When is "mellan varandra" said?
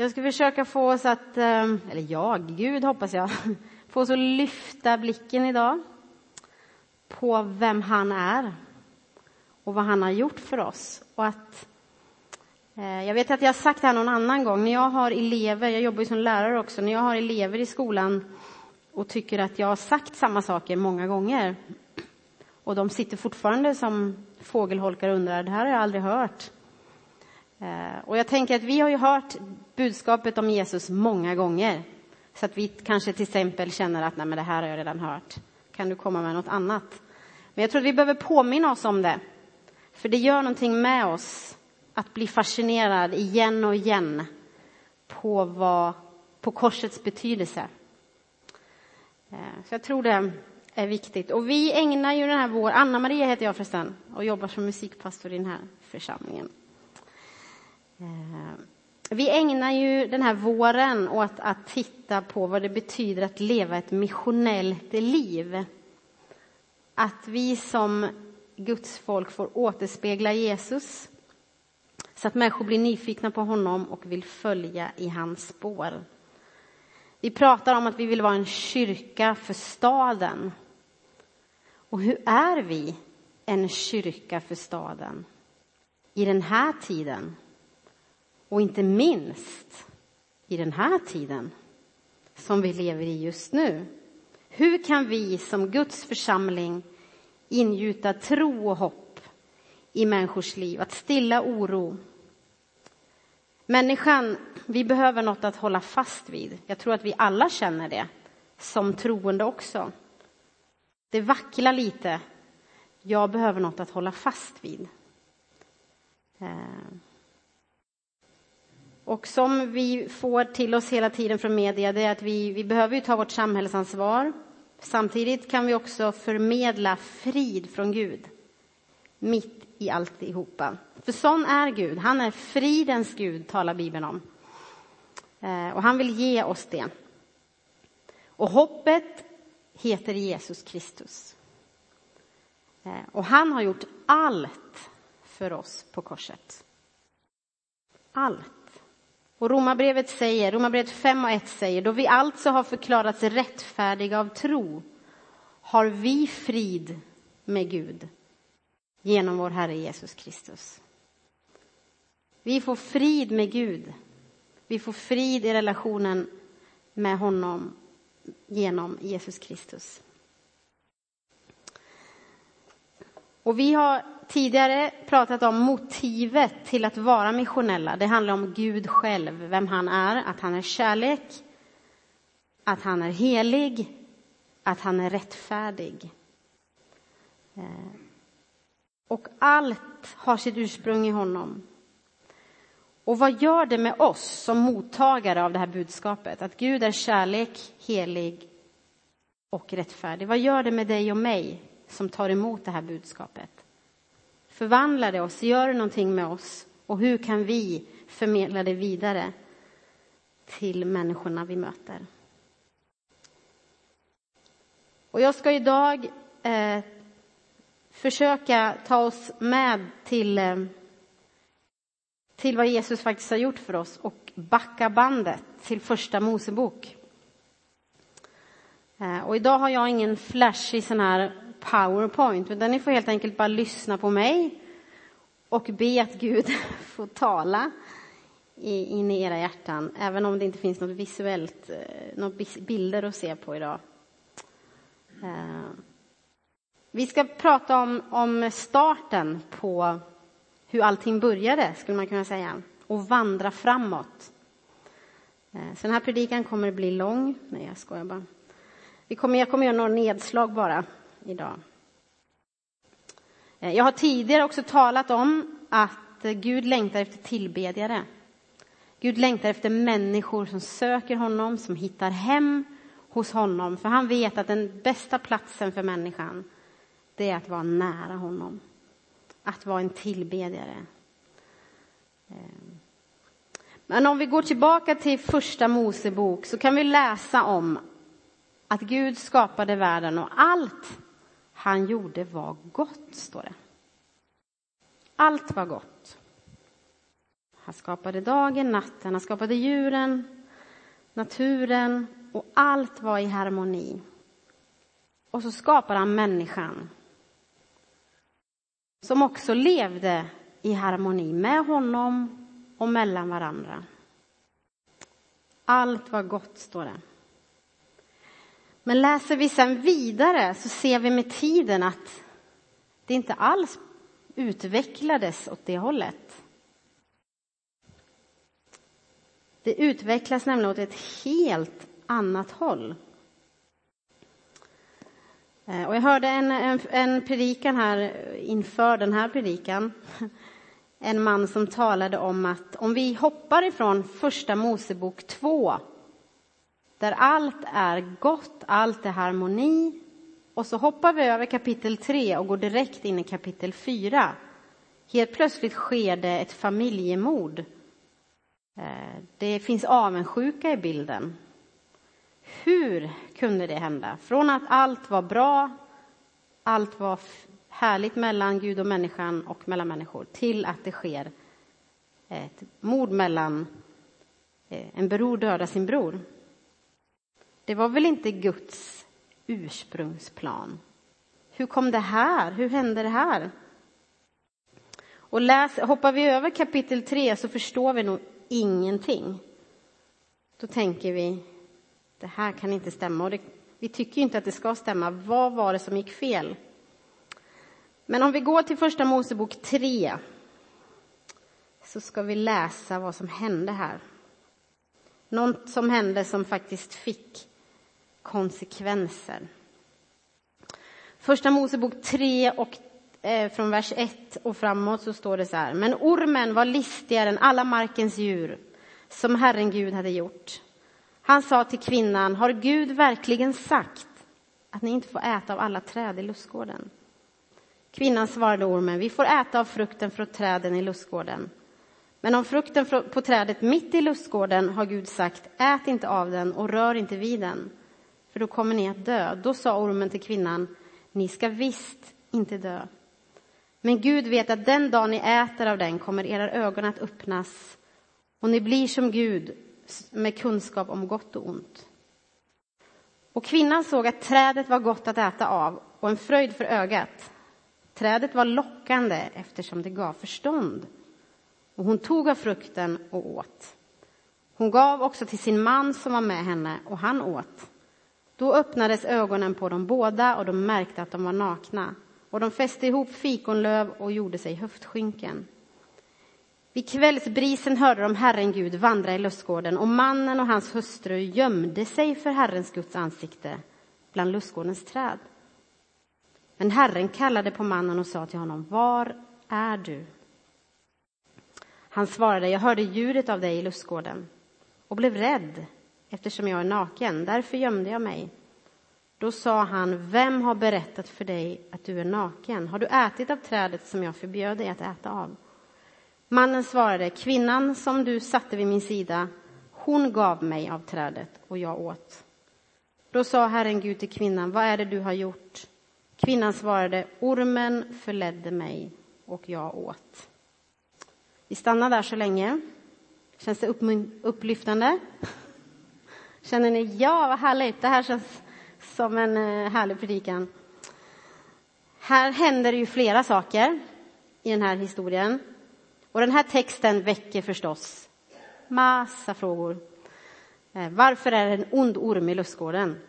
312.88-313.84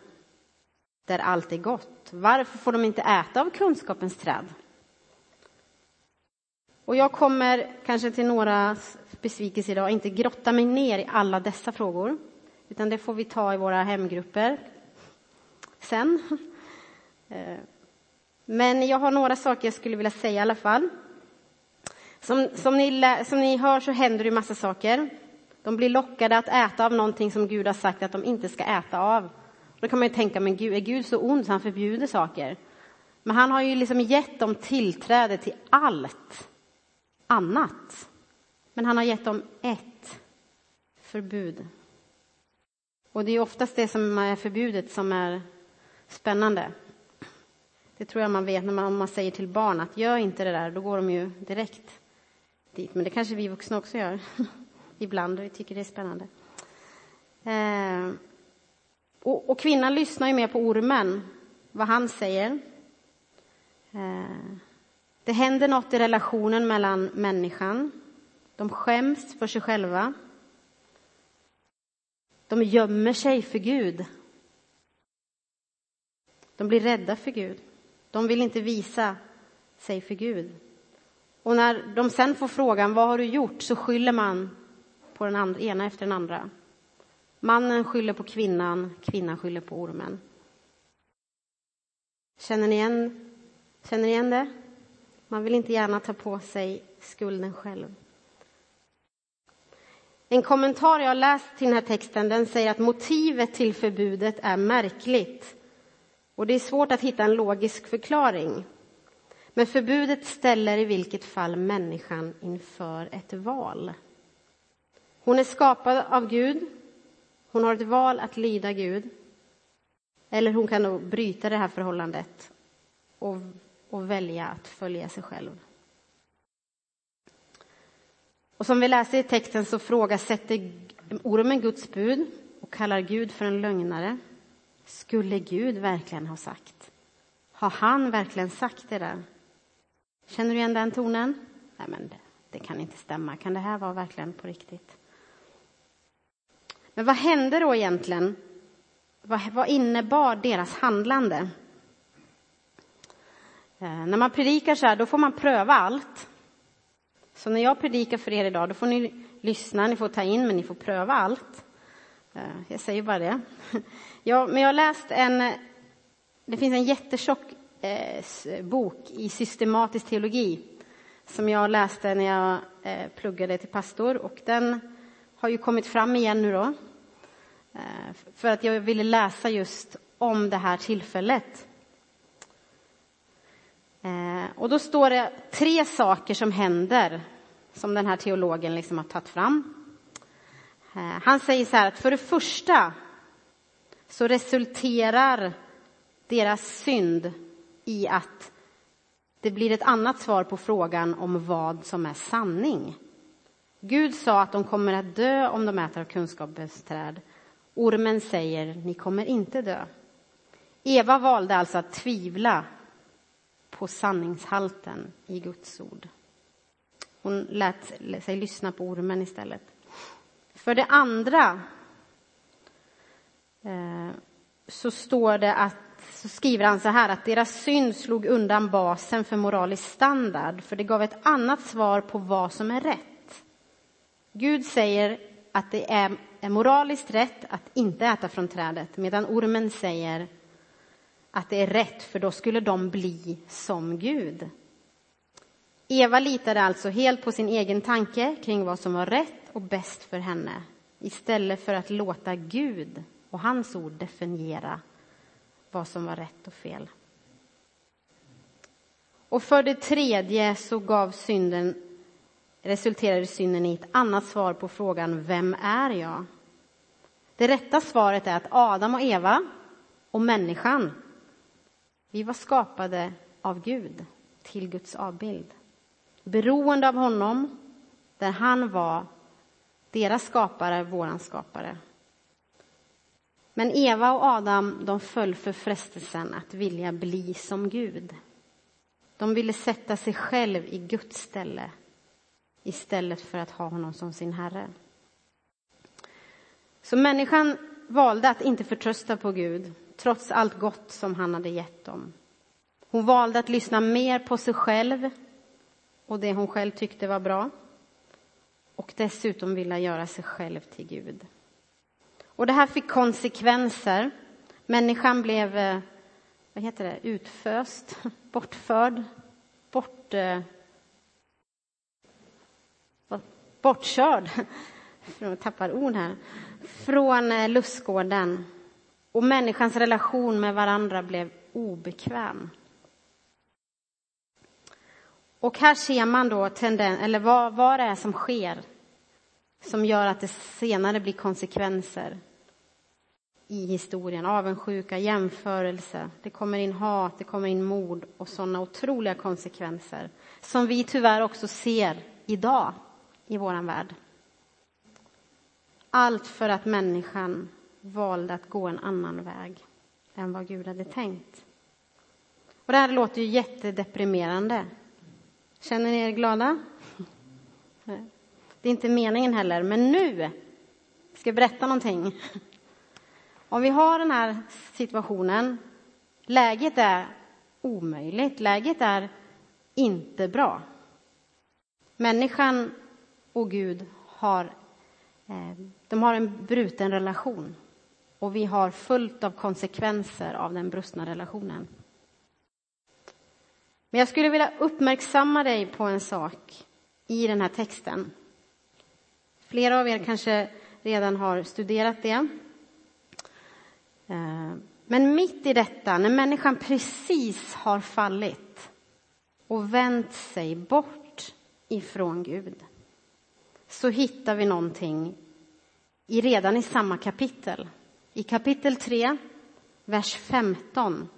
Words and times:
Där 1.06 1.18
allt 1.18 1.52
är 1.52 1.56
gott. 1.56 2.08
Varför 2.10 2.58
får 2.58 2.72
de 2.72 2.84
inte 2.84 3.02
äta 3.02 3.40
av 3.40 3.50
kunskapens 3.50 4.16
träd? 4.16 4.44
Och 6.84 6.96
jag 6.96 7.12
kommer 7.12 7.70
kanske 7.86 8.10
till 8.10 8.26
några 8.26 8.76
besvikelser 9.20 9.72
idag 9.72 9.90
inte 9.90 10.10
grotta 10.10 10.52
mig 10.52 10.64
ner 10.64 10.98
i 10.98 11.08
alla 11.12 11.40
dessa 11.40 11.72
frågor, 11.72 12.18
utan 12.72 12.88
det 12.88 12.98
får 12.98 13.14
vi 13.14 13.24
ta 13.24 13.54
i 13.54 13.56
våra 13.56 13.82
hemgrupper 13.82 14.58
sen. 15.80 16.22
Eh, 17.28 17.58
men 18.44 18.86
jag 18.86 18.98
har 18.98 19.10
några 19.10 19.36
saker 19.36 19.66
jag 19.66 19.74
skulle 19.74 19.96
vilja 19.96 20.10
säga 20.10 20.34
i 20.34 20.38
alla 20.38 20.54
fall. 20.54 20.88
Som, 22.20 22.48
som, 22.54 22.76
ni, 22.76 23.02
som 23.26 23.40
ni 23.40 23.56
hör 23.56 23.80
så 23.80 23.92
händer 23.92 24.24
det 24.24 24.30
massa 24.30 24.54
saker. 24.54 25.10
De 25.62 25.76
blir 25.76 25.88
lockade 25.88 26.38
att 26.38 26.48
äta 26.48 26.86
av 26.86 26.92
någonting 26.92 27.32
som 27.32 27.48
Gud 27.48 27.66
har 27.66 27.74
sagt 27.74 28.02
att 28.02 28.12
de 28.12 28.24
inte 28.24 28.48
ska 28.48 28.64
äta 28.64 28.98
av. 28.98 29.28
Då 29.80 29.88
kan 29.88 29.98
man 29.98 30.08
ju 30.08 30.14
tänka, 30.14 30.40
men 30.40 30.56
Gud, 30.56 30.74
är 30.74 30.80
Gud 30.80 31.06
så 31.06 31.18
ond 31.18 31.46
så 31.46 31.52
han 31.52 31.60
förbjuder 31.60 32.06
saker? 32.06 32.56
Men 33.22 33.36
han 33.36 33.50
har 33.50 33.62
ju 33.62 33.74
liksom 33.74 34.00
gett 34.00 34.38
dem 34.38 34.54
tillträde 34.54 35.36
till 35.36 35.54
allt 35.70 36.48
annat. 37.26 38.08
Men 38.74 38.86
han 38.86 38.96
har 38.96 39.04
gett 39.04 39.24
dem 39.24 39.42
ett 39.62 40.20
förbud. 41.00 41.66
Och 43.12 43.24
det 43.24 43.32
är 43.32 43.40
oftast 43.40 43.76
det 43.76 43.88
som 43.88 44.18
är 44.18 44.36
förbjudet 44.36 44.90
som 44.90 45.12
är 45.12 45.42
spännande. 46.08 46.72
Det 47.96 48.04
tror 48.04 48.22
jag 48.22 48.30
man 48.30 48.44
vet 48.44 48.64
när 48.64 48.72
man, 48.72 48.96
man 48.96 49.08
säger 49.08 49.30
till 49.30 49.48
barn 49.48 49.80
att 49.80 49.96
gör 49.96 50.16
inte 50.16 50.44
det 50.44 50.50
där, 50.50 50.70
då 50.70 50.80
går 50.80 50.96
de 50.96 51.10
ju 51.10 51.26
direkt 51.26 52.00
dit, 52.74 52.94
men 52.94 53.04
det 53.04 53.10
kanske 53.10 53.34
vi 53.34 53.48
vuxna 53.48 53.78
också 53.78 53.98
gör 53.98 54.20
ibland 54.98 55.38
och 55.38 55.44
vi 55.44 55.48
tycker 55.48 55.74
det 55.74 55.80
är 55.80 55.84
spännande. 55.84 56.26
Eh, 57.44 58.14
och, 59.22 59.50
och, 59.50 59.58
kvinnan 59.58 59.94
lyssnar 59.94 60.28
ju 60.28 60.34
mer 60.34 60.48
på 60.48 60.58
ormen, 60.58 61.22
vad 61.72 61.86
han 61.86 62.08
säger. 62.08 62.58
Eh, 63.90 64.56
det 65.24 65.32
händer 65.32 65.68
något 65.68 65.94
i 65.94 65.98
relationen 65.98 66.66
mellan 66.66 67.04
människan. 67.04 67.92
De 68.56 68.68
skäms 68.68 69.38
för 69.38 69.46
sig 69.46 69.60
själva. 69.60 70.14
De 72.52 72.62
gömmer 72.62 73.12
sig 73.12 73.42
för 73.42 73.58
Gud. 73.58 74.04
De 76.56 76.68
blir 76.68 76.80
rädda 76.80 77.16
för 77.16 77.30
Gud. 77.30 77.60
De 78.10 78.26
vill 78.26 78.42
inte 78.42 78.60
visa 78.60 79.16
sig 79.78 80.00
för 80.00 80.14
Gud. 80.14 80.54
Och 81.42 81.56
när 81.56 81.94
de 81.96 82.10
sen 82.10 82.34
får 82.34 82.48
frågan 82.48 82.94
vad 82.94 83.08
har 83.08 83.18
du 83.18 83.24
gjort 83.24 83.62
så 83.62 83.76
skyller 83.76 84.12
man 84.12 84.56
på 85.14 85.24
den 85.24 85.36
andra, 85.36 85.60
ena 85.60 85.86
efter 85.86 86.06
den 86.06 86.12
andra. 86.12 86.50
Mannen 87.40 87.84
skyller 87.84 88.12
på 88.12 88.24
kvinnan, 88.24 88.94
kvinnan 89.02 89.38
skyller 89.38 89.60
på 89.60 89.76
ormen. 89.76 90.20
Känner 92.38 92.68
ni 92.68 92.74
igen, 92.74 93.30
känner 93.84 94.02
ni 94.02 94.08
igen 94.08 94.30
det? 94.30 94.52
Man 95.28 95.42
vill 95.42 95.54
inte 95.54 95.72
gärna 95.72 96.00
ta 96.00 96.12
på 96.12 96.40
sig 96.40 96.84
skulden 97.00 97.52
själv. 97.52 97.94
En 100.32 100.42
kommentar 100.42 101.00
jag 101.00 101.16
läst 101.16 101.56
till 101.56 101.66
den 101.66 101.74
här 101.74 101.82
texten 101.82 102.28
den 102.28 102.46
säger 102.46 102.70
att 102.70 102.78
motivet 102.78 103.54
till 103.54 103.74
förbudet 103.74 104.36
är 104.42 104.56
märkligt. 104.56 105.54
Och 106.34 106.46
det 106.46 106.54
är 106.54 106.58
svårt 106.58 106.92
att 106.92 107.00
hitta 107.00 107.24
en 107.24 107.34
logisk 107.34 107.86
förklaring. 107.86 108.64
Men 109.54 109.66
förbudet 109.66 110.24
ställer 110.24 110.78
i 110.78 110.84
vilket 110.84 111.24
fall 111.24 111.56
människan 111.56 112.34
inför 112.40 113.08
ett 113.12 113.32
val. 113.32 113.92
Hon 115.24 115.38
är 115.38 115.44
skapad 115.44 116.04
av 116.08 116.28
Gud. 116.28 116.66
Hon 117.50 117.64
har 117.64 117.74
ett 117.74 117.82
val 117.82 118.20
att 118.20 118.36
lyda 118.36 118.72
Gud. 118.72 119.10
Eller 120.30 120.52
hon 120.52 120.66
kan 120.66 120.82
då 120.82 120.98
bryta 120.98 121.48
det 121.48 121.56
här 121.56 121.68
förhållandet 121.68 122.52
och, 123.18 123.36
och 123.90 124.10
välja 124.10 124.46
att 124.46 124.68
följa 124.68 125.08
sig 125.08 125.22
själv. 125.22 125.71
Och 128.62 128.66
som 128.66 128.80
vi 128.80 128.88
läser 128.88 129.18
i 129.18 129.22
texten 129.22 129.64
så 129.64 129.78
frågasätter 129.78 130.72
ormen 131.22 131.60
Guds 131.60 131.90
bud 131.90 132.26
och 132.60 132.72
kallar 132.72 133.00
Gud 133.00 133.32
för 133.32 133.44
en 133.44 133.60
lögnare. 133.60 134.18
Skulle 134.84 135.38
Gud 135.38 135.78
verkligen 135.78 136.26
ha 136.26 136.36
sagt? 136.36 136.90
Har 137.52 137.70
han 137.70 138.10
verkligen 138.10 138.50
sagt 138.50 138.84
det 138.88 138.98
där? 138.98 139.22
Känner 140.26 140.50
du 140.50 140.56
igen 140.56 140.74
den 140.74 140.90
tonen? 140.90 141.46
Nej, 141.76 141.88
men 141.88 142.08
det, 142.08 142.16
det 142.50 142.58
kan 142.58 142.80
inte 142.80 142.98
stämma. 142.98 143.36
Kan 143.36 143.54
det 143.54 143.60
här 143.60 143.78
vara 143.78 143.92
verkligen 143.92 144.32
på 144.32 144.46
riktigt? 144.46 144.96
Men 146.94 147.04
vad 147.04 147.16
hände 147.16 147.58
då 147.58 147.74
egentligen? 147.74 148.36
Vad, 149.22 149.40
vad 149.52 149.68
innebar 149.68 150.36
deras 150.36 150.74
handlande? 150.74 151.48
Eh, 153.78 154.06
när 154.06 154.16
man 154.16 154.30
predikar 154.30 154.74
så 154.74 154.86
här, 154.86 154.96
då 154.96 155.06
får 155.06 155.18
man 155.18 155.32
pröva 155.32 155.74
allt. 155.74 156.28
Så 157.42 157.50
när 157.50 157.60
jag 157.60 157.80
predikar 157.80 158.18
för 158.18 158.32
er 158.32 158.44
idag, 158.44 158.68
då 158.68 158.74
får 158.74 158.86
ni 158.86 159.14
lyssna, 159.40 159.86
ni 159.86 159.96
får 159.96 160.08
ta 160.08 160.22
in, 160.22 160.46
men 160.46 160.56
ni 160.56 160.62
får 160.62 160.74
pröva 160.74 161.12
allt. 161.12 161.64
Eh, 162.34 162.42
jag 162.68 162.80
säger 162.80 163.02
bara 163.02 163.18
det. 163.18 163.40
Ja, 164.22 164.46
men 164.46 164.62
jag 164.62 164.68
har 164.68 164.72
läst 164.72 165.06
en... 165.08 165.52
Det 166.44 166.56
finns 166.56 166.74
en 166.74 166.84
jättetjock 166.84 167.38
eh, 167.80 168.24
bok 168.62 169.10
i 169.10 169.28
systematisk 169.28 170.06
teologi 170.06 170.60
som 171.26 171.48
jag 171.48 171.70
läste 171.70 172.14
när 172.14 172.24
jag 172.24 172.58
eh, 172.82 173.08
pluggade 173.08 173.58
till 173.58 173.68
pastor. 173.68 174.16
Och 174.16 174.40
den 174.44 174.80
har 175.36 175.48
ju 175.48 175.58
kommit 175.58 175.86
fram 175.86 176.16
igen 176.16 176.42
nu 176.42 176.52
då. 176.52 176.72
För 178.34 178.48
att 178.48 178.64
jag 178.64 178.80
ville 178.80 179.04
läsa 179.04 179.50
just 179.50 179.96
om 180.18 180.50
det 180.50 180.56
här 180.56 180.76
tillfället. 180.76 181.66
Och 184.54 184.68
då 184.68 184.78
står 184.78 185.10
det 185.10 185.32
tre 185.50 185.84
saker 185.84 186.34
som 186.34 186.52
händer 186.52 187.20
som 187.72 187.94
den 187.94 188.06
här 188.06 188.16
teologen 188.16 188.74
liksom 188.74 188.98
har 188.98 189.04
tagit 189.04 189.28
fram. 189.28 189.74
Eh, 190.94 191.22
han 191.22 191.40
säger 191.40 191.64
så 191.64 191.76
här 191.76 191.88
att 191.88 191.98
för 191.98 192.10
det 192.10 192.16
första 192.16 192.92
så 194.08 194.26
resulterar 194.26 195.52
deras 196.26 196.66
synd 196.66 197.32
i 197.84 198.08
att 198.08 198.52
det 199.40 199.50
blir 199.50 199.72
ett 199.72 199.82
annat 199.82 200.20
svar 200.20 200.44
på 200.44 200.56
frågan 200.56 201.14
om 201.14 201.46
vad 201.46 201.84
som 201.84 202.06
är 202.06 202.14
sanning. 202.14 202.96
Gud 203.80 204.14
sa 204.14 204.42
att 204.42 204.52
de 204.52 204.64
kommer 204.64 204.92
att 204.92 205.16
dö 205.16 205.48
om 205.48 205.66
de 205.66 205.78
äter 205.78 206.00
av 206.00 206.04
kunskapens 206.04 206.82
träd. 206.82 207.20
Ormen 207.74 208.20
säger, 208.20 208.74
ni 208.74 208.94
kommer 208.94 209.24
inte 209.24 209.62
dö. 209.62 209.84
Eva 210.84 211.18
valde 211.18 211.56
alltså 211.56 211.78
att 211.78 211.92
tvivla 211.92 212.64
på 213.70 213.88
sanningshalten 213.88 215.12
i 215.26 215.40
Guds 215.40 215.80
ord. 215.80 216.08
Hon 217.22 217.46
lät 217.50 217.92
sig 218.24 218.36
lyssna 218.36 218.72
på 218.72 218.84
ormen 218.84 219.22
istället. 219.22 219.62
För 220.54 220.74
det 220.74 220.84
andra 220.84 221.60
eh, 223.62 224.10
så 224.68 224.90
står 224.90 225.38
det 225.38 225.54
att 225.54 225.76
så 226.10 226.28
skriver 226.28 226.64
han 226.64 226.80
så 226.80 226.88
här 226.88 227.08
att 227.08 227.24
deras 227.24 227.62
synd 227.62 227.96
slog 227.96 228.26
undan 228.26 228.70
basen 228.70 229.24
för 229.24 229.36
moralisk 229.36 229.84
standard 229.84 230.62
för 230.62 230.76
det 230.76 230.84
gav 230.84 231.02
ett 231.02 231.26
annat 231.26 231.60
svar 231.60 232.00
på 232.00 232.18
vad 232.18 232.52
som 232.52 232.70
är 232.70 232.80
rätt. 232.80 233.44
Gud 234.32 234.64
säger 234.64 235.18
att 235.52 235.70
det 235.70 235.92
är 235.92 236.16
moraliskt 236.48 237.10
rätt 237.10 237.44
att 237.48 237.70
inte 237.74 238.06
äta 238.06 238.28
från 238.28 238.48
trädet 238.48 238.96
medan 238.96 239.26
ormen 239.26 239.70
säger 239.70 240.26
att 241.30 241.50
det 241.50 241.56
är 241.56 241.66
rätt 241.66 242.02
för 242.02 242.18
då 242.18 242.30
skulle 242.30 242.60
de 242.60 242.90
bli 242.90 243.38
som 243.48 243.98
Gud. 243.98 244.50
Eva 246.00 246.20
litade 246.20 246.62
alltså 246.62 246.88
helt 246.88 247.22
på 247.22 247.32
sin 247.32 247.48
egen 247.48 247.80
tanke 247.80 248.36
kring 248.42 248.64
vad 248.64 248.78
som 248.78 248.92
var 248.92 249.06
rätt 249.06 249.50
och 249.52 249.60
bäst 249.60 250.02
för 250.02 250.18
henne 250.18 250.62
istället 250.98 251.64
för 251.64 251.74
att 251.74 251.90
låta 251.90 252.34
Gud 252.34 253.02
och 253.30 253.40
hans 253.40 253.76
ord 253.76 253.92
definiera 253.92 254.80
vad 255.70 255.88
som 255.88 256.06
var 256.06 256.16
rätt 256.16 256.46
och 256.46 256.52
fel. 256.52 256.88
Och 259.28 259.42
för 259.42 259.62
det 259.62 259.74
tredje 259.74 260.56
så 260.56 260.78
gav 260.78 261.10
synden, 261.10 261.74
resulterade 262.62 263.26
synden 263.26 263.66
i 263.66 263.74
ett 263.74 263.88
annat 263.92 264.24
svar 264.24 264.54
på 264.54 264.68
frågan 264.68 265.22
Vem 265.22 265.56
är 265.62 265.90
jag? 265.90 266.24
Det 267.36 267.48
rätta 267.48 267.80
svaret 267.80 268.26
är 268.26 268.36
att 268.36 268.46
Adam 268.50 268.94
och 268.94 269.02
Eva 269.02 269.42
och 270.10 270.20
människan, 270.20 270.90
vi 272.10 272.22
var 272.22 272.34
skapade 272.34 273.12
av 273.42 273.60
Gud 273.60 274.06
till 274.42 274.68
Guds 274.68 274.94
avbild. 274.94 275.54
Beroende 276.24 276.88
av 276.88 276.94
honom, 276.94 277.58
där 278.18 278.30
han 278.30 278.70
var 278.70 279.06
deras 279.90 280.22
skapare, 280.22 280.84
våran 280.84 281.18
skapare. 281.18 281.76
Men 283.54 283.70
Eva 283.70 284.12
och 284.12 284.24
Adam 284.24 284.80
de 284.84 285.00
föll 285.00 285.34
för 285.34 285.52
frestelsen 285.52 286.34
att 286.34 286.54
vilja 286.54 286.92
bli 286.92 287.34
som 287.34 287.68
Gud. 287.68 288.14
De 289.16 289.34
ville 289.34 289.52
sätta 289.52 289.96
sig 289.96 290.14
själv 290.14 290.64
i 290.64 290.78
Guds 290.78 291.16
ställe 291.16 291.70
istället 292.62 293.20
för 293.20 293.38
att 293.38 293.50
ha 293.50 293.68
honom 293.68 293.92
som 293.92 294.12
sin 294.12 294.32
herre. 294.32 294.68
Så 296.82 296.96
människan 296.96 297.56
valde 297.88 298.28
att 298.28 298.42
inte 298.42 298.64
förtrösta 298.64 299.16
på 299.16 299.32
Gud 299.32 299.72
trots 299.96 300.30
allt 300.30 300.58
gott 300.58 300.90
som 300.90 301.14
han 301.14 301.34
hade 301.34 301.48
gett 301.48 301.84
dem. 301.84 302.12
Hon 302.90 303.06
valde 303.06 303.38
att 303.38 303.48
lyssna 303.48 303.80
mer 303.80 304.18
på 304.18 304.36
sig 304.36 304.54
själv 304.54 305.10
och 306.12 306.20
det 306.20 306.32
hon 306.32 306.46
själv 306.46 306.70
tyckte 306.70 307.06
var 307.06 307.20
bra 307.20 307.50
och 308.76 308.92
dessutom 308.96 309.54
vilja 309.54 309.78
göra 309.78 310.06
sig 310.06 310.24
själv 310.24 310.60
till 310.60 310.86
Gud. 310.86 311.26
Och 312.26 312.46
det 312.46 312.52
här 312.52 312.66
fick 312.66 312.88
konsekvenser. 312.88 314.10
Människan 314.66 315.22
blev 315.22 315.56
eh, 315.56 315.78
vad 316.52 316.64
heter 316.64 316.84
det, 316.84 317.08
utföst, 317.08 317.98
bortförd, 318.32 319.02
bort, 319.70 320.14
eh, 320.14 320.40
bortkörd, 323.62 324.30
jag 325.18 325.40
tappar 325.40 325.72
ord 325.72 325.94
här, 325.94 326.16
från 326.62 327.32
eh, 327.32 327.48
lustgården. 327.48 328.44
Och 329.12 329.24
människans 329.24 329.76
relation 329.76 330.40
med 330.40 330.54
varandra 330.54 331.02
blev 331.02 331.30
obekväm. 331.52 332.50
Och 335.42 335.58
här 335.58 335.74
ser 335.74 336.06
man 336.06 336.28
då 336.28 336.48
tenden, 336.48 336.98
eller 336.98 337.18
vad, 337.18 337.54
vad 337.54 337.80
det 337.80 337.84
är 337.84 337.94
som 337.94 338.12
sker 338.12 338.62
som 339.64 339.84
gör 339.84 340.06
att 340.06 340.20
det 340.20 340.28
senare 340.28 341.00
blir 341.00 341.12
konsekvenser 341.12 342.18
i 343.48 343.66
historien. 343.66 344.26
Avundsjuka, 344.26 344.98
jämförelse, 344.98 346.10
det 346.22 346.30
kommer 346.30 346.58
in 346.58 346.72
hat, 346.72 347.18
det 347.18 347.24
kommer 347.24 347.48
in 347.48 347.64
mord 347.64 348.04
och 348.16 348.28
sådana 348.28 348.60
otroliga 348.60 349.14
konsekvenser 349.14 350.10
som 350.40 350.66
vi 350.66 350.84
tyvärr 350.84 351.20
också 351.20 351.48
ser 351.48 351.96
idag 352.26 352.72
i 353.26 353.36
vår 353.36 353.62
värld. 353.62 353.94
Allt 355.90 356.26
för 356.26 356.48
att 356.48 356.64
människan 356.64 357.48
valde 357.80 358.34
att 358.34 358.48
gå 358.48 358.66
en 358.66 358.78
annan 358.78 359.24
väg 359.24 359.64
än 360.14 360.32
vad 360.32 360.48
Gud 360.48 360.66
hade 360.66 360.84
tänkt. 360.84 361.44
Och 362.66 362.72
det 362.72 362.78
här 362.78 362.92
låter 362.92 363.22
ju 363.22 363.26
jättedeprimerande. 363.26 364.66
Känner 365.62 365.90
ni 365.90 365.98
er 365.98 366.10
glada? 366.10 366.58
Det 368.60 368.68
är 368.68 368.70
inte 368.70 368.88
meningen 368.88 369.34
heller, 369.34 369.62
men 369.62 369.92
nu 369.92 370.30
ska 371.14 371.28
jag 371.28 371.34
berätta 371.34 371.66
någonting. 371.66 372.14
Om 373.48 373.62
vi 373.62 373.68
har 373.68 373.98
den 373.98 374.10
här 374.10 374.36
situationen, 374.72 375.58
läget 376.26 376.78
är 376.78 377.06
omöjligt, 377.60 378.40
läget 378.40 378.76
är 378.80 379.08
inte 379.74 380.28
bra. 380.28 380.62
Människan 381.96 382.74
och 383.32 383.50
Gud 383.50 383.86
har, 384.06 384.44
eh, 385.26 385.64
de 385.88 386.02
har 386.02 386.14
en 386.14 386.46
bruten 386.46 386.90
relation 386.90 387.56
och 388.18 388.36
vi 388.36 388.44
har 388.44 388.70
fullt 388.70 389.24
av 389.24 389.30
konsekvenser 389.30 390.34
av 390.34 390.54
den 390.54 390.70
brustna 390.70 391.06
relationen. 391.06 391.68
Men 393.92 393.98
jag 393.98 394.08
skulle 394.08 394.28
vilja 394.28 394.52
uppmärksamma 394.58 395.44
dig 395.44 395.66
på 395.66 395.84
en 395.84 396.00
sak 396.00 396.66
i 397.06 397.26
den 397.26 397.40
här 397.40 397.48
texten. 397.48 398.10
Flera 399.46 399.80
av 399.80 399.88
er 399.88 399.98
kanske 399.98 400.48
redan 400.82 401.16
har 401.16 401.42
studerat 401.42 402.02
det. 402.02 402.28
Eh, 404.06 404.52
men 404.86 405.14
mitt 405.14 405.46
i 405.46 405.52
detta, 405.52 405.98
när 405.98 406.10
människan 406.10 406.56
precis 406.56 407.54
har 407.54 407.80
fallit 407.80 408.70
och 409.46 409.74
vänt 409.74 410.12
sig 410.12 410.56
bort 410.56 411.34
ifrån 411.68 412.22
Gud 412.22 412.64
så 413.68 413.88
hittar 413.88 414.34
vi 414.34 414.46
någonting 414.46 415.14
i, 416.06 416.20
redan 416.20 416.56
i 416.56 416.62
samma 416.62 416.98
kapitel. 416.98 417.68
I 418.12 418.22
kapitel 418.22 418.76
3, 418.76 419.16
vers 419.84 420.14
15 420.14 421.08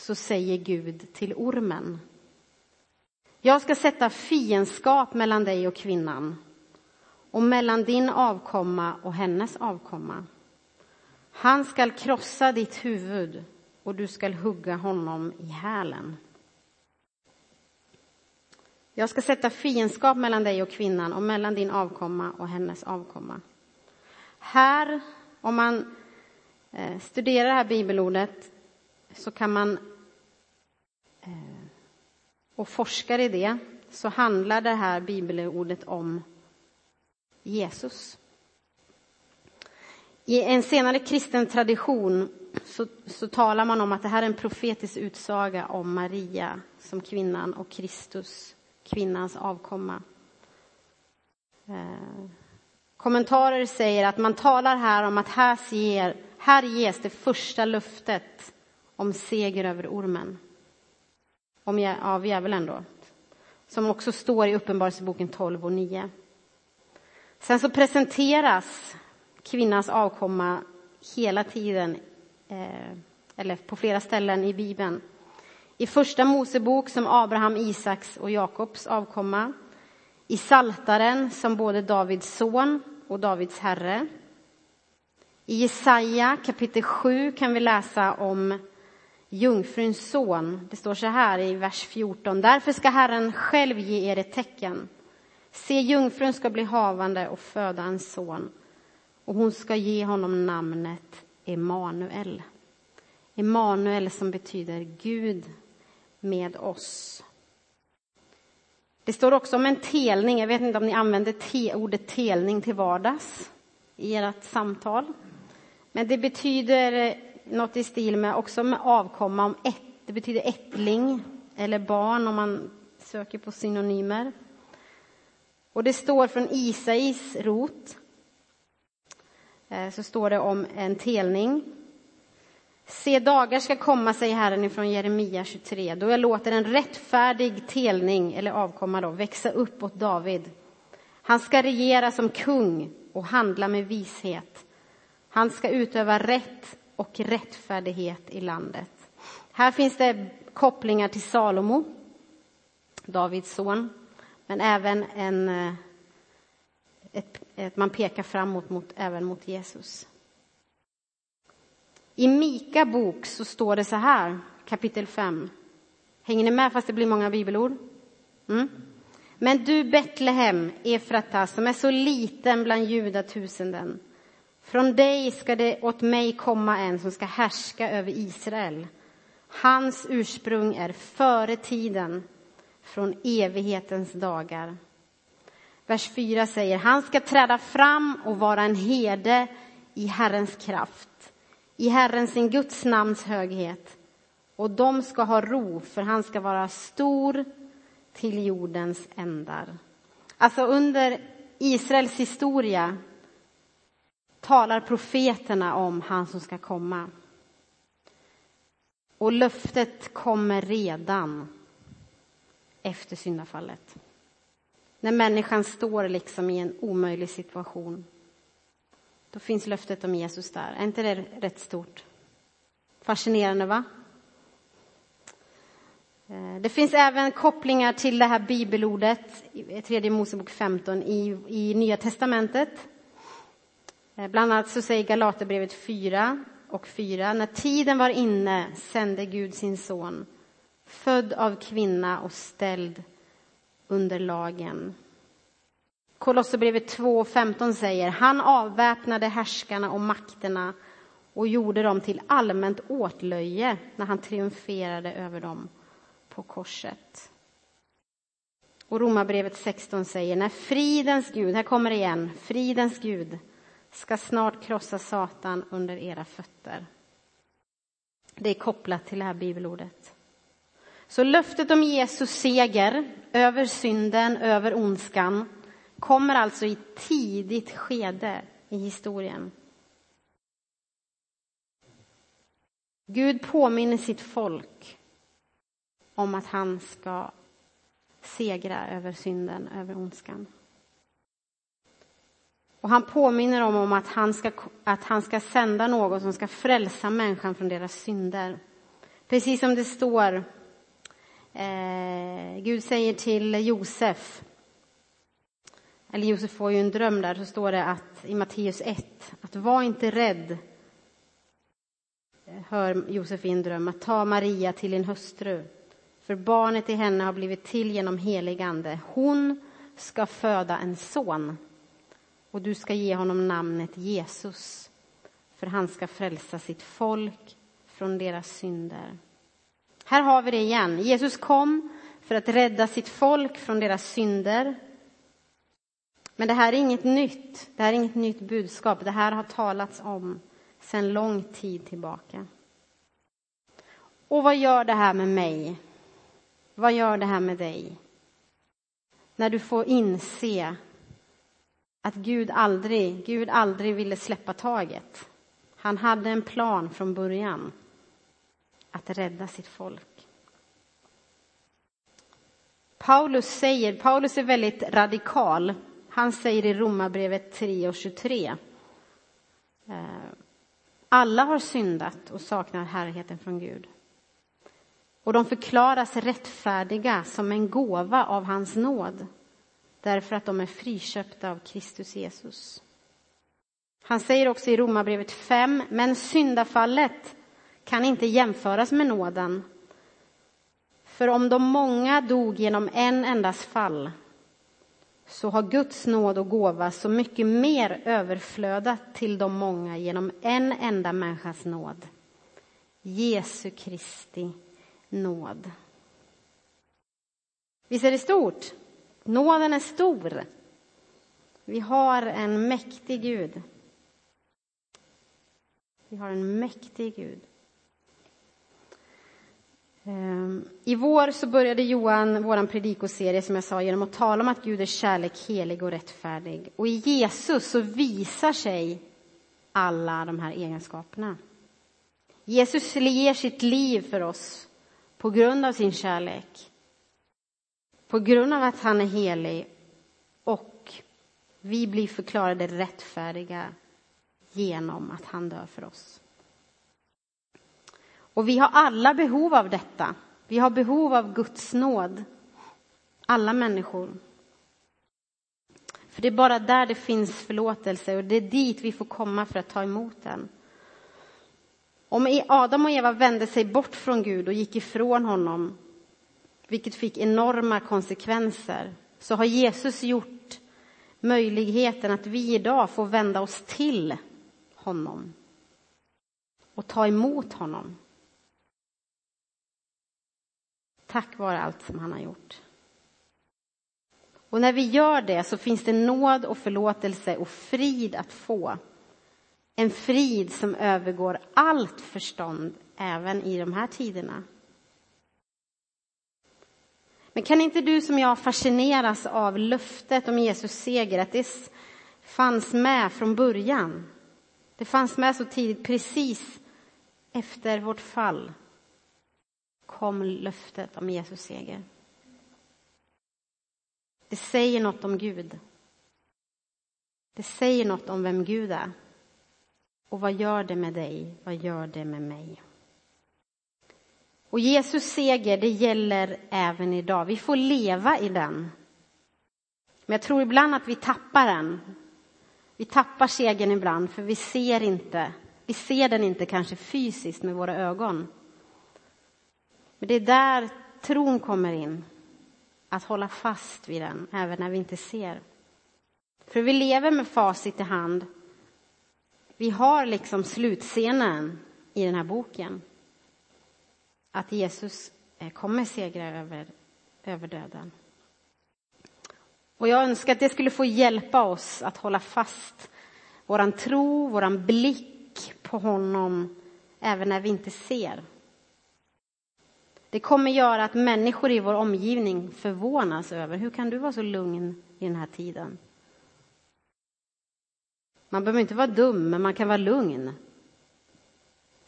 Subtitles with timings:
[0.00, 2.00] så säger Gud till ormen.
[3.40, 6.36] Jag ska sätta fiendskap mellan dig och kvinnan
[7.30, 10.24] och mellan din avkomma och hennes avkomma.
[11.30, 13.44] Han skall krossa ditt huvud
[13.82, 16.16] och du skall hugga honom i hälen.
[18.94, 23.40] Jag ska sätta fiendskap mellan dig och kvinnan och mellan din avkomma och hennes avkomma.
[24.38, 25.00] Här,
[25.40, 25.96] om man
[26.72, 28.52] eh, studerar det här bibelordet,
[29.14, 29.89] så kan man
[32.60, 33.58] och forskar i det,
[33.90, 36.22] så handlar det här bibelordet om
[37.42, 38.18] Jesus.
[40.24, 42.28] I en senare kristen tradition
[42.64, 47.00] så, så, talar man om att det här är en profetisk utsaga om Maria som
[47.00, 50.02] kvinnan och Kristus, kvinnans avkomma.
[51.68, 52.30] Eh,
[52.96, 58.54] kommentarer säger att man talar här om att här, ser, här ges det första löftet
[58.96, 60.38] om seger över ormen.
[61.70, 62.82] Om, av djävulen då.
[63.68, 66.10] Som också står i Uppenbarelseboken 12 och 9.
[67.40, 68.96] Sen så presenteras
[69.42, 70.58] kvinnans avkomma
[71.16, 71.96] hela tiden,
[72.48, 72.96] eh,
[73.36, 75.00] eller på flera ställen i Bibeln.
[75.78, 79.52] I Första Mosebok som Abraham, Isaks och Jakobs avkomma.
[80.26, 84.06] I Saltaren som både Davids son och Davids herre.
[85.46, 88.58] I Jesaja kapitel 7 kan vi läsa om
[89.30, 90.68] jungfruns son.
[90.70, 92.40] Det står så här i vers 14.
[92.40, 94.88] Därför ska Herren själv ge er ett tecken.
[95.52, 98.50] Se, jungfrun ska bli havande och föda en son
[99.24, 102.42] och hon ska ge honom namnet Emanuel.
[103.34, 105.44] Emanuel som betyder Gud
[106.20, 107.22] med oss.
[109.04, 110.38] Det står också om en telning.
[110.38, 113.50] Jag vet inte om ni använder te, ordet telning till vardags
[113.96, 115.12] i ert samtal.
[115.92, 119.82] Men det betyder något i stil med också med avkomma om ett.
[120.06, 121.22] Det betyder ättling
[121.56, 124.32] eller barn om man söker på synonymer.
[125.72, 127.96] Och det står från Isais rot.
[129.68, 131.62] Eh, så står det om en telning.
[132.86, 138.32] Se, dagar ska komma, säger Herren ifrån Jeremia 23, då jag låter en rättfärdig telning,
[138.32, 140.50] eller avkomma då, växa upp åt David.
[141.22, 144.64] Han ska regera som kung och handla med vishet.
[145.28, 148.90] Han ska utöva rätt och rättfärdighet i landet.
[149.52, 151.84] Här finns det kopplingar till Salomo,
[153.04, 153.88] Davids son,
[154.46, 155.74] men även en, eh,
[157.12, 160.08] ett, ett, man pekar framåt mot, även mot Jesus.
[162.14, 165.50] I Mika bok så står det så här, kapitel 5.
[166.22, 167.76] Hänger ni med fast det blir många bibelord?
[168.48, 168.68] Mm.
[169.38, 174.00] Men du Betlehem, Efrata, som är så liten bland judatusenden.
[174.70, 178.86] Från dig ska det åt mig komma en som ska härska över Israel.
[179.48, 182.22] Hans ursprung är före tiden,
[182.82, 184.76] från evighetens dagar.
[185.86, 189.46] Vers 4 säger, han ska träda fram och vara en herde
[189.94, 191.32] i Herrens kraft,
[191.76, 193.96] i Herrens sin Guds namns höghet.
[194.56, 197.44] Och de ska ha ro, för han ska vara stor
[198.12, 199.78] till jordens ändar.
[200.38, 201.20] Alltså under
[201.58, 202.96] Israels historia
[204.40, 207.10] talar profeterna om han som ska komma.
[209.18, 211.48] Och löftet kommer redan
[212.82, 213.96] efter syndafallet.
[215.00, 218.04] När människan står liksom i en omöjlig situation.
[219.30, 220.74] Då finns löftet om Jesus där.
[220.78, 222.04] Är inte det rätt stort?
[223.02, 223.84] Fascinerande, va?
[226.28, 229.44] Eh, det finns även kopplingar till det här bibelordet,
[229.84, 232.88] tredje Mosebok 15, i, i Nya Testamentet.
[234.20, 239.54] Eh, bland annat så säger Galaterbrevet 4 och 4, när tiden var inne sände Gud
[239.54, 240.26] sin son,
[240.86, 243.02] född av kvinna och ställd
[243.88, 244.94] under lagen.
[246.18, 250.74] Kolosserbrevet 2 och 15 säger, han avväpnade härskarna och makterna
[251.34, 255.68] och gjorde dem till allmänt åtlöje när han triumferade över dem
[256.28, 257.30] på korset.
[258.88, 263.38] Och Romarbrevet 16 säger, när fridens Gud, här kommer det igen, fridens Gud
[263.90, 266.86] ska snart krossa Satan under era fötter.
[268.34, 270.14] Det är kopplat till det här bibelordet.
[271.08, 275.48] Så löftet om Jesus seger över synden, över ondskan
[275.98, 279.50] kommer alltså i tidigt skede i historien.
[283.06, 284.98] Gud påminner sitt folk
[286.14, 287.30] om att han ska
[288.20, 290.46] segra över synden, över ondskan.
[292.80, 294.50] Och han påminner dem om att han, ska,
[294.84, 298.58] att han ska sända någon som ska frälsa människan från deras synder.
[299.28, 300.44] Precis som det står,
[301.52, 304.42] eh, Gud säger till Josef,
[306.12, 309.56] eller Josef får ju en dröm där, så står det att i Matteus 1, att
[309.56, 310.58] var inte rädd,
[312.46, 315.64] eh, hör Josef i en dröm, att ta Maria till din hustru,
[316.20, 318.98] för barnet i henne har blivit till genom helig ande.
[319.06, 319.60] Hon
[319.96, 321.56] ska föda en son
[322.50, 324.90] och du ska ge honom namnet Jesus,
[325.56, 329.18] för han ska frälsa sitt folk från deras synder.
[330.04, 330.98] Här har vi det igen.
[330.98, 331.88] Jesus kom
[332.20, 334.74] för att rädda sitt folk från deras synder.
[336.36, 337.70] Men det här är inget nytt.
[337.76, 339.04] Det här är inget nytt budskap.
[339.04, 340.40] Det här har talats om
[340.80, 342.46] sedan lång tid tillbaka.
[344.28, 345.76] Och vad gör det här med mig?
[346.74, 347.96] Vad gör det här med dig?
[349.36, 350.76] När du får inse
[352.02, 355.28] att Gud aldrig, Gud aldrig ville släppa taget.
[355.76, 357.72] Han hade en plan från början
[358.90, 360.26] att rädda sitt folk.
[362.98, 365.74] Paulus säger, Paulus är väldigt radikal.
[366.08, 368.56] Han säger i Romarbrevet 3 och 23.
[369.86, 369.94] Eh,
[371.08, 373.86] alla har syndat och saknar härligheten från Gud.
[375.24, 379.26] Och de förklaras rättfärdiga som en gåva av hans nåd
[380.00, 382.82] därför att de är friköpta av Kristus Jesus.
[384.02, 387.36] Han säger också i Romarbrevet 5, men syndafallet
[387.84, 389.62] kan inte jämföras med nåden.
[391.04, 394.10] För om de många dog genom en endas fall
[395.26, 400.72] så har Guds nåd och gåva så mycket mer överflödat till de många genom en
[400.72, 402.06] enda människas nåd.
[403.02, 404.50] Jesu Kristi
[405.08, 405.70] nåd.
[407.88, 408.72] Visst är det stort?
[409.24, 410.44] Nåden är stor.
[411.64, 413.62] Vi har en mäktig Gud.
[416.08, 417.40] Vi har en mäktig Gud.
[420.04, 424.48] Ehm, I vår så började Johan vår predikoserie som jag sa genom att tala om
[424.48, 426.72] att Gud är kärlek, helig och rättfärdig.
[426.76, 429.02] Och i Jesus så visar sig
[429.72, 431.36] alla de här egenskaperna.
[432.44, 434.68] Jesus ger sitt liv för oss
[435.18, 436.69] på grund av sin kärlek.
[438.10, 439.68] På grund av att han är helig
[440.44, 440.92] och
[441.60, 443.68] vi blir förklarade rättfärdiga
[444.52, 446.20] genom att han dör för oss.
[448.34, 450.14] Och vi har alla behov av detta.
[450.48, 452.24] Vi har behov av Guds nåd.
[453.26, 454.08] Alla människor.
[456.08, 459.46] För det är bara där det finns förlåtelse och det är dit vi får komma
[459.46, 460.48] för att ta emot den.
[462.08, 465.78] Om Adam och Eva vände sig bort från Gud och gick ifrån honom
[466.70, 470.60] vilket fick enorma konsekvenser, så har Jesus gjort
[471.20, 474.16] möjligheten att vi idag får vända oss till
[474.74, 475.34] honom
[476.74, 477.96] och ta emot honom.
[481.06, 482.60] Tack vare allt som han har gjort.
[484.50, 488.78] Och när vi gör det så finns det nåd och förlåtelse och frid att få.
[489.76, 494.42] En frid som övergår allt förstånd även i de här tiderna.
[497.32, 501.70] Men kan inte du som jag fascineras av löftet om Jesus seger, att det
[502.22, 504.10] fanns med från början?
[504.76, 506.60] Det fanns med så tidigt, precis
[507.32, 508.52] efter vårt fall
[509.86, 511.82] kom löftet om Jesus seger.
[514.28, 515.58] Det säger något om Gud.
[517.34, 518.92] Det säger något om vem Gud är.
[520.08, 521.34] Och vad gör det med dig?
[521.44, 522.62] Vad gör det med mig?
[524.50, 527.24] Och Jesus seger, det gäller även idag.
[527.24, 528.70] Vi får leva i den.
[530.06, 531.80] Men jag tror ibland att vi tappar den.
[532.76, 535.32] Vi tappar segern ibland, för vi ser inte.
[535.66, 538.28] Vi ser den inte kanske fysiskt med våra ögon.
[539.98, 540.68] Men det är där
[541.00, 542.04] tron kommer in.
[542.88, 545.40] Att hålla fast vid den, även när vi inte ser.
[546.46, 548.26] För vi lever med facit i hand.
[549.56, 551.58] Vi har liksom slutscenen
[551.94, 552.82] i den här boken.
[554.32, 556.66] Att Jesus eh, kommer segra över,
[557.24, 557.92] över döden.
[559.76, 562.90] Och jag önskar att det skulle få hjälpa oss att hålla fast
[563.46, 566.56] våran tro, våran blick på honom
[567.00, 568.22] även när vi inte ser.
[570.10, 574.22] Det kommer göra att människor i vår omgivning förvånas över hur kan du vara så
[574.22, 575.78] lugn i den här tiden?
[578.28, 580.32] Man behöver inte vara dum, men man kan vara lugn.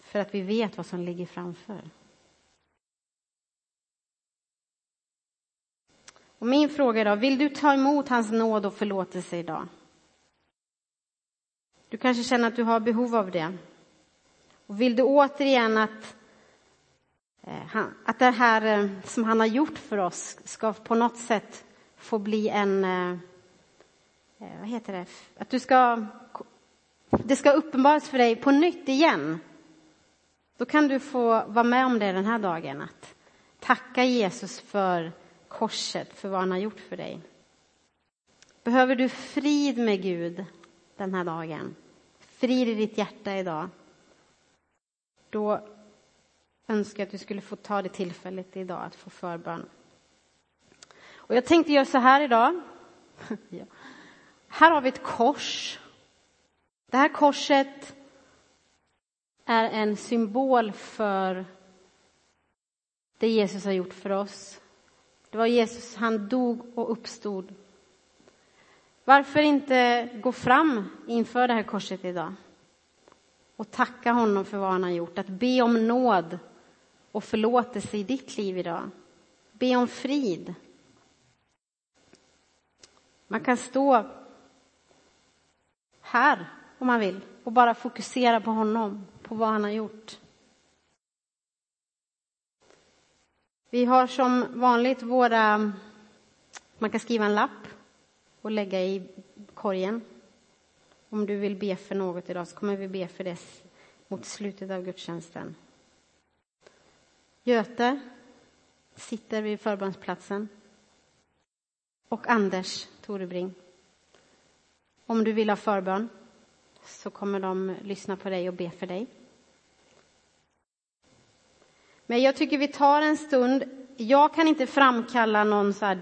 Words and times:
För 0.01 0.19
att 0.19 0.35
vi 0.35 0.41
vet 0.41 0.77
vad 0.77 0.87
som 0.87 1.01
ligger 1.01 1.27
framför. 1.27 1.81
Och 6.43 6.49
min 6.49 6.69
fråga 6.69 7.01
idag, 7.01 7.17
vill 7.17 7.39
du 7.39 7.49
ta 7.49 7.75
emot 7.75 8.09
hans 8.09 8.31
nåd 8.31 8.67
och 8.67 8.75
förlåtelse 8.75 9.37
idag? 9.37 9.67
Du 11.89 11.97
kanske 11.97 12.25
känner 12.25 12.49
att 12.49 12.57
du 12.57 12.63
har 12.63 12.81
behov 12.81 13.17
av 13.17 13.31
det. 13.31 13.53
Och 14.67 14.81
vill 14.81 14.97
du 14.97 15.03
återigen 15.03 15.79
att, 15.79 16.17
eh, 17.43 17.77
att 18.05 18.19
det 18.19 18.31
här 18.31 18.79
eh, 18.79 18.91
som 19.05 19.25
han 19.25 19.41
har 19.41 19.47
gjort 19.47 19.79
för 19.79 19.99
oss 19.99 20.39
ska 20.45 20.73
på 20.73 20.95
något 20.95 21.17
sätt 21.17 21.65
få 21.97 22.19
bli 22.19 22.49
en, 22.49 22.85
eh, 22.85 23.17
vad 24.61 24.69
heter 24.69 24.93
det, 24.93 25.07
att 25.39 25.51
du 25.51 25.61
ska, 25.61 26.07
det 27.11 27.37
ska 27.37 27.53
uppenbaras 27.53 28.09
för 28.09 28.19
dig 28.19 28.37
på 28.37 28.51
nytt 28.51 28.89
igen. 28.89 29.41
Då 30.57 30.65
kan 30.65 30.89
du 30.89 31.01
få 31.01 31.45
vara 31.47 31.65
med 31.65 31.87
om 31.87 31.99
det 31.99 32.13
den 32.13 32.27
här 32.27 32.39
dagen, 32.39 32.83
att 32.83 33.15
tacka 33.61 34.05
Jesus 34.05 34.61
för 34.61 35.22
korset, 35.53 36.13
för 36.13 36.29
vad 36.29 36.41
han 36.41 36.51
har 36.51 36.59
gjort 36.59 36.81
för 36.81 36.97
dig. 36.97 37.21
Behöver 38.65 38.97
du 38.97 39.09
frid 39.09 39.79
med 39.79 40.03
Gud 40.03 40.45
den 40.97 41.15
här 41.15 41.25
dagen, 41.25 41.77
frid 42.19 42.69
i 42.69 42.75
ditt 42.75 42.99
hjärta 42.99 43.37
idag, 43.37 43.69
då 45.31 45.69
önskar 46.67 47.01
jag 47.01 47.07
att 47.07 47.13
du 47.13 47.19
skulle 47.19 47.41
få 47.41 47.57
ta 47.57 47.83
det 47.83 47.89
tillfället 47.89 48.57
idag 48.57 48.83
att 48.85 48.95
få 48.95 49.11
förbön. 49.11 49.69
Och 51.15 51.35
jag 51.35 51.45
tänkte 51.45 51.73
göra 51.73 51.85
så 51.85 51.99
här 51.99 52.21
idag. 52.21 52.61
ja. 53.49 53.65
Här 54.49 54.71
har 54.71 54.81
vi 54.81 54.89
ett 54.89 55.03
kors. 55.03 55.79
Det 56.87 56.97
här 56.97 57.09
korset 57.09 57.97
är 59.45 59.65
en 59.65 59.97
symbol 59.97 60.73
för 60.73 61.45
det 63.19 63.29
Jesus 63.29 63.65
har 63.65 63.73
gjort 63.73 63.95
för 63.95 64.11
oss. 64.11 64.62
Det 65.33 65.39
var 65.39 65.47
Jesus, 65.47 65.97
han 65.97 66.29
dog 66.29 66.79
och 66.79 66.93
uppstod. 66.93 67.55
Varför 69.05 69.41
inte 69.41 70.09
gå 70.23 70.33
fram 70.33 70.91
inför 71.07 71.49
det 71.49 71.55
här 71.55 71.63
korset 71.63 72.05
idag 72.05 72.35
och 73.57 73.71
tacka 73.71 74.13
honom 74.13 74.45
för 74.45 74.59
vad 74.59 74.71
han 74.71 74.83
har 74.83 74.91
gjort, 74.91 75.19
att 75.19 75.29
be 75.29 75.63
om 75.63 75.89
nåd 75.89 76.39
och 77.13 77.25
förlåtelse 77.25 77.97
i 77.97 78.03
ditt 78.03 78.37
liv 78.37 78.59
idag. 78.59 78.91
Be 79.53 79.77
om 79.77 79.89
frid. 79.89 80.55
Man 83.27 83.41
kan 83.41 83.57
stå 83.57 84.05
här 86.01 86.47
om 86.79 86.87
man 86.87 87.01
vill 87.01 87.21
och 87.45 87.53
bara 87.53 87.75
fokusera 87.75 88.41
på 88.41 88.51
honom, 88.51 89.07
på 89.23 89.35
vad 89.35 89.49
han 89.49 89.65
har 89.65 89.71
gjort. 89.71 90.19
Vi 93.73 93.85
har 93.85 94.07
som 94.07 94.61
vanligt 94.61 95.03
våra... 95.03 95.73
Man 96.79 96.91
kan 96.91 97.01
skriva 97.01 97.25
en 97.25 97.35
lapp 97.35 97.67
och 98.41 98.51
lägga 98.51 98.81
i 98.83 99.03
korgen. 99.55 100.01
Om 101.09 101.27
du 101.27 101.37
vill 101.37 101.57
be 101.57 101.77
för 101.77 101.95
något 101.95 102.31
idag 102.31 102.49
så 102.49 102.57
kommer 102.57 102.77
vi 102.77 102.89
be 102.89 103.09
för 103.09 103.25
det 103.25 103.39
mot 104.09 104.25
slutet 104.25 104.71
av 104.71 104.85
gudstjänsten. 104.85 105.55
Göte 107.43 108.01
sitter 108.95 109.43
vid 109.43 109.61
förbundsplatsen. 109.61 110.49
Och 112.09 112.29
Anders 112.29 112.89
Torebring. 113.01 113.55
Om 115.07 115.25
du 115.25 115.33
vill 115.33 115.51
ha 115.51 115.57
förbön 115.57 116.09
så 116.85 117.11
kommer 117.11 117.41
de 117.41 117.77
lyssna 117.83 118.17
på 118.17 118.31
dig 118.31 118.49
och 118.49 118.55
be 118.55 118.71
för 118.71 118.87
dig. 118.87 119.07
Men 122.13 122.23
jag 122.23 122.37
tycker 122.37 122.59
vi 122.59 122.69
tar 122.69 123.03
en 123.03 123.17
stund. 123.17 123.65
Jag 123.97 124.35
kan 124.35 124.49
inte 124.49 124.67
framkalla 124.67 125.45
någon 125.45 125.75
så 125.75 125.87
här, 125.87 125.99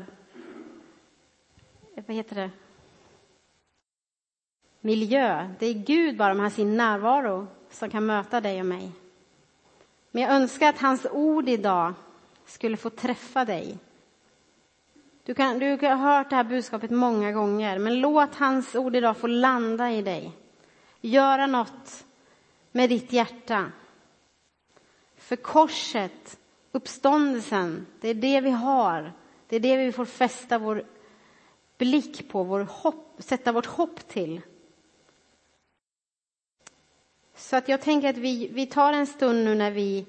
vad 2.06 2.16
heter 2.16 2.36
det? 2.36 2.50
Miljö. 4.80 5.50
Det 5.58 5.66
är 5.66 5.74
Gud 5.74 6.16
bara 6.16 6.34
med 6.34 6.52
sin 6.52 6.76
närvaro 6.76 7.46
som 7.70 7.90
kan 7.90 8.06
möta 8.06 8.40
dig 8.40 8.60
och 8.60 8.66
mig. 8.66 8.92
Men 10.10 10.22
jag 10.22 10.32
önskar 10.32 10.68
att 10.68 10.80
hans 10.80 11.06
ord 11.12 11.48
idag 11.48 11.94
skulle 12.46 12.76
få 12.76 12.90
träffa 12.90 13.44
dig. 13.44 13.78
Du, 15.24 15.34
kan, 15.34 15.58
du 15.58 15.70
har 15.70 15.96
hört 15.96 16.30
det 16.30 16.36
här 16.36 16.44
budskapet 16.44 16.90
många 16.90 17.32
gånger, 17.32 17.78
men 17.78 18.00
låt 18.00 18.34
hans 18.34 18.74
ord 18.74 18.96
idag 18.96 19.16
få 19.16 19.26
landa 19.26 19.90
i 19.90 20.02
dig. 20.02 20.32
Göra 21.00 21.46
något 21.46 22.04
med 22.72 22.90
ditt 22.90 23.12
hjärta. 23.12 23.72
För 25.30 25.36
korset, 25.36 26.38
uppståndelsen, 26.72 27.86
det 28.00 28.08
är 28.08 28.14
det 28.14 28.40
vi 28.40 28.50
har. 28.50 29.12
Det 29.48 29.56
är 29.56 29.60
det 29.60 29.76
vi 29.76 29.92
får 29.92 30.04
fästa 30.04 30.58
vår 30.58 30.84
blick 31.78 32.28
på, 32.28 32.42
vår 32.42 32.60
hopp, 32.60 33.16
sätta 33.18 33.52
vårt 33.52 33.66
hopp 33.66 34.08
till. 34.08 34.40
Så 37.34 37.56
att 37.56 37.68
jag 37.68 37.80
tänker 37.80 38.08
att 38.08 38.16
vi, 38.16 38.48
vi 38.48 38.66
tar 38.66 38.92
en 38.92 39.06
stund 39.06 39.44
nu 39.44 39.54
när 39.54 39.70
vi 39.70 40.06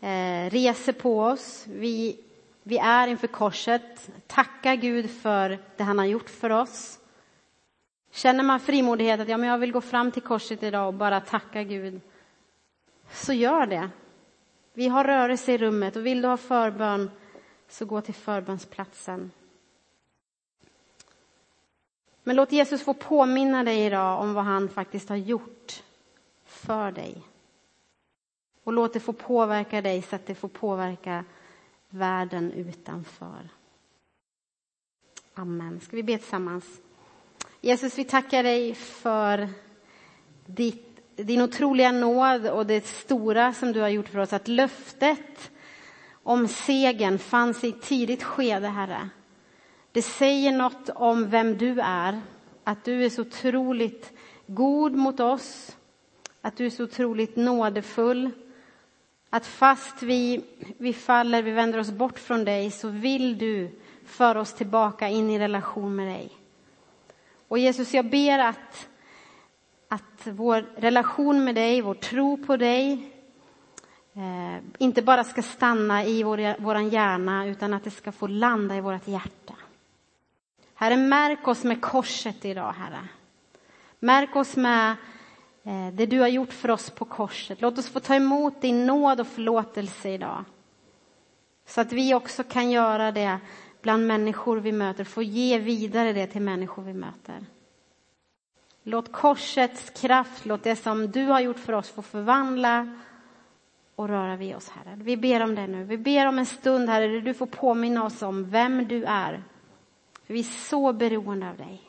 eh, 0.00 0.50
reser 0.50 0.92
på 0.92 1.20
oss. 1.20 1.64
Vi, 1.68 2.20
vi 2.62 2.78
är 2.78 3.08
inför 3.08 3.26
korset, 3.26 4.10
tackar 4.26 4.74
Gud 4.74 5.10
för 5.10 5.58
det 5.76 5.82
han 5.82 5.98
har 5.98 6.06
gjort 6.06 6.30
för 6.30 6.50
oss. 6.50 6.98
Känner 8.10 8.44
man 8.44 8.60
frimodighet 8.60 9.20
att 9.20 9.28
ja, 9.28 9.36
men 9.36 9.48
jag 9.48 9.58
vill 9.58 9.72
gå 9.72 9.80
fram 9.80 10.12
till 10.12 10.22
korset 10.22 10.62
idag 10.62 10.86
och 10.86 10.94
bara 10.94 11.20
tacka 11.20 11.62
Gud, 11.62 12.00
så 13.10 13.32
gör 13.32 13.66
det. 13.66 13.90
Vi 14.76 14.88
har 14.88 15.04
rörelse 15.04 15.52
i 15.52 15.58
rummet 15.58 15.96
och 15.96 16.06
vill 16.06 16.22
du 16.22 16.28
ha 16.28 16.36
förbön 16.36 17.10
så 17.68 17.84
gå 17.84 18.00
till 18.00 18.14
förbönsplatsen. 18.14 19.30
Men 22.22 22.36
låt 22.36 22.52
Jesus 22.52 22.82
få 22.82 22.94
påminna 22.94 23.64
dig 23.64 23.86
idag 23.86 24.20
om 24.20 24.34
vad 24.34 24.44
han 24.44 24.68
faktiskt 24.68 25.08
har 25.08 25.16
gjort 25.16 25.82
för 26.44 26.92
dig. 26.92 27.22
Och 28.64 28.72
låt 28.72 28.92
det 28.92 29.00
få 29.00 29.12
påverka 29.12 29.82
dig 29.82 30.02
så 30.02 30.16
att 30.16 30.26
det 30.26 30.34
får 30.34 30.48
påverka 30.48 31.24
världen 31.88 32.52
utanför. 32.52 33.48
Amen. 35.34 35.80
Ska 35.80 35.96
vi 35.96 36.02
be 36.02 36.18
tillsammans? 36.18 36.80
Jesus, 37.60 37.98
vi 37.98 38.04
tackar 38.04 38.42
dig 38.42 38.74
för 38.74 39.48
ditt 40.46 40.93
din 41.16 41.40
otroliga 41.40 41.92
nåd 41.92 42.46
och 42.46 42.66
det 42.66 42.86
stora 42.86 43.52
som 43.52 43.72
du 43.72 43.80
har 43.80 43.88
gjort 43.88 44.08
för 44.08 44.18
oss, 44.18 44.32
att 44.32 44.48
löftet 44.48 45.50
om 46.22 46.48
segern 46.48 47.18
fanns 47.18 47.64
i 47.64 47.68
ett 47.68 47.82
tidigt 47.82 48.22
skede, 48.22 48.68
Herre. 48.68 49.08
Det 49.92 50.02
säger 50.02 50.52
något 50.52 50.90
om 50.94 51.30
vem 51.30 51.58
du 51.58 51.80
är, 51.80 52.20
att 52.64 52.84
du 52.84 53.04
är 53.04 53.10
så 53.10 53.22
otroligt 53.22 54.12
god 54.46 54.94
mot 54.94 55.20
oss, 55.20 55.76
att 56.40 56.56
du 56.56 56.66
är 56.66 56.70
så 56.70 56.84
otroligt 56.84 57.36
nådefull, 57.36 58.30
att 59.30 59.46
fast 59.46 60.02
vi, 60.02 60.44
vi 60.78 60.92
faller, 60.92 61.42
vi 61.42 61.50
vänder 61.50 61.78
oss 61.78 61.90
bort 61.90 62.18
från 62.18 62.44
dig, 62.44 62.70
så 62.70 62.88
vill 62.88 63.38
du 63.38 63.80
föra 64.06 64.40
oss 64.40 64.54
tillbaka 64.54 65.08
in 65.08 65.30
i 65.30 65.38
relation 65.38 65.96
med 65.96 66.06
dig. 66.06 66.32
Och 67.48 67.58
Jesus, 67.58 67.94
jag 67.94 68.10
ber 68.10 68.38
att 68.38 68.88
att 69.94 70.26
vår 70.26 70.66
relation 70.76 71.44
med 71.44 71.54
dig, 71.54 71.80
vår 71.80 71.94
tro 71.94 72.36
på 72.36 72.56
dig, 72.56 73.12
eh, 74.14 74.64
inte 74.78 75.02
bara 75.02 75.24
ska 75.24 75.42
stanna 75.42 76.04
i 76.04 76.22
vår, 76.22 76.60
våran 76.60 76.88
hjärna 76.88 77.46
utan 77.46 77.74
att 77.74 77.84
det 77.84 77.90
ska 77.90 78.12
få 78.12 78.26
landa 78.26 78.76
i 78.76 78.80
vårt 78.80 79.08
hjärta. 79.08 79.54
Herre, 80.74 80.96
märk 80.96 81.48
oss 81.48 81.64
med 81.64 81.82
korset 81.82 82.44
idag, 82.44 82.72
Herre. 82.72 83.08
Märk 83.98 84.36
oss 84.36 84.56
med 84.56 84.96
eh, 85.64 85.88
det 85.92 86.06
du 86.06 86.20
har 86.20 86.28
gjort 86.28 86.52
för 86.52 86.70
oss 86.70 86.90
på 86.90 87.04
korset. 87.04 87.60
Låt 87.60 87.78
oss 87.78 87.88
få 87.88 88.00
ta 88.00 88.14
emot 88.14 88.60
din 88.60 88.86
nåd 88.86 89.20
och 89.20 89.26
förlåtelse 89.26 90.08
idag. 90.08 90.44
Så 91.66 91.80
att 91.80 91.92
vi 91.92 92.14
också 92.14 92.44
kan 92.44 92.70
göra 92.70 93.12
det 93.12 93.38
bland 93.82 94.06
människor 94.06 94.56
vi 94.56 94.72
möter, 94.72 95.04
få 95.04 95.22
ge 95.22 95.58
vidare 95.58 96.12
det 96.12 96.26
till 96.26 96.42
människor 96.42 96.82
vi 96.82 96.92
möter. 96.92 97.46
Låt 98.86 99.12
korsets 99.12 99.90
kraft, 99.90 100.46
låt 100.46 100.62
det 100.62 100.76
som 100.76 101.10
du 101.10 101.26
har 101.26 101.40
gjort 101.40 101.58
för 101.58 101.72
oss 101.72 101.90
få 101.90 102.02
förvandla 102.02 103.00
och 103.94 104.08
röra 104.08 104.36
vid 104.36 104.56
oss, 104.56 104.68
Herre. 104.68 104.96
Vi 104.96 105.16
ber 105.16 105.42
om 105.42 105.54
det 105.54 105.66
nu. 105.66 105.84
Vi 105.84 105.98
ber 105.98 106.26
om 106.26 106.38
en 106.38 106.46
stund, 106.46 106.88
Herre, 106.88 107.08
där 107.08 107.20
du 107.20 107.34
får 107.34 107.46
påminna 107.46 108.04
oss 108.04 108.22
om 108.22 108.50
vem 108.50 108.88
du 108.88 109.04
är. 109.04 109.42
För 110.26 110.34
vi 110.34 110.40
är 110.40 110.44
så 110.44 110.92
beroende 110.92 111.50
av 111.50 111.56
dig. 111.56 111.82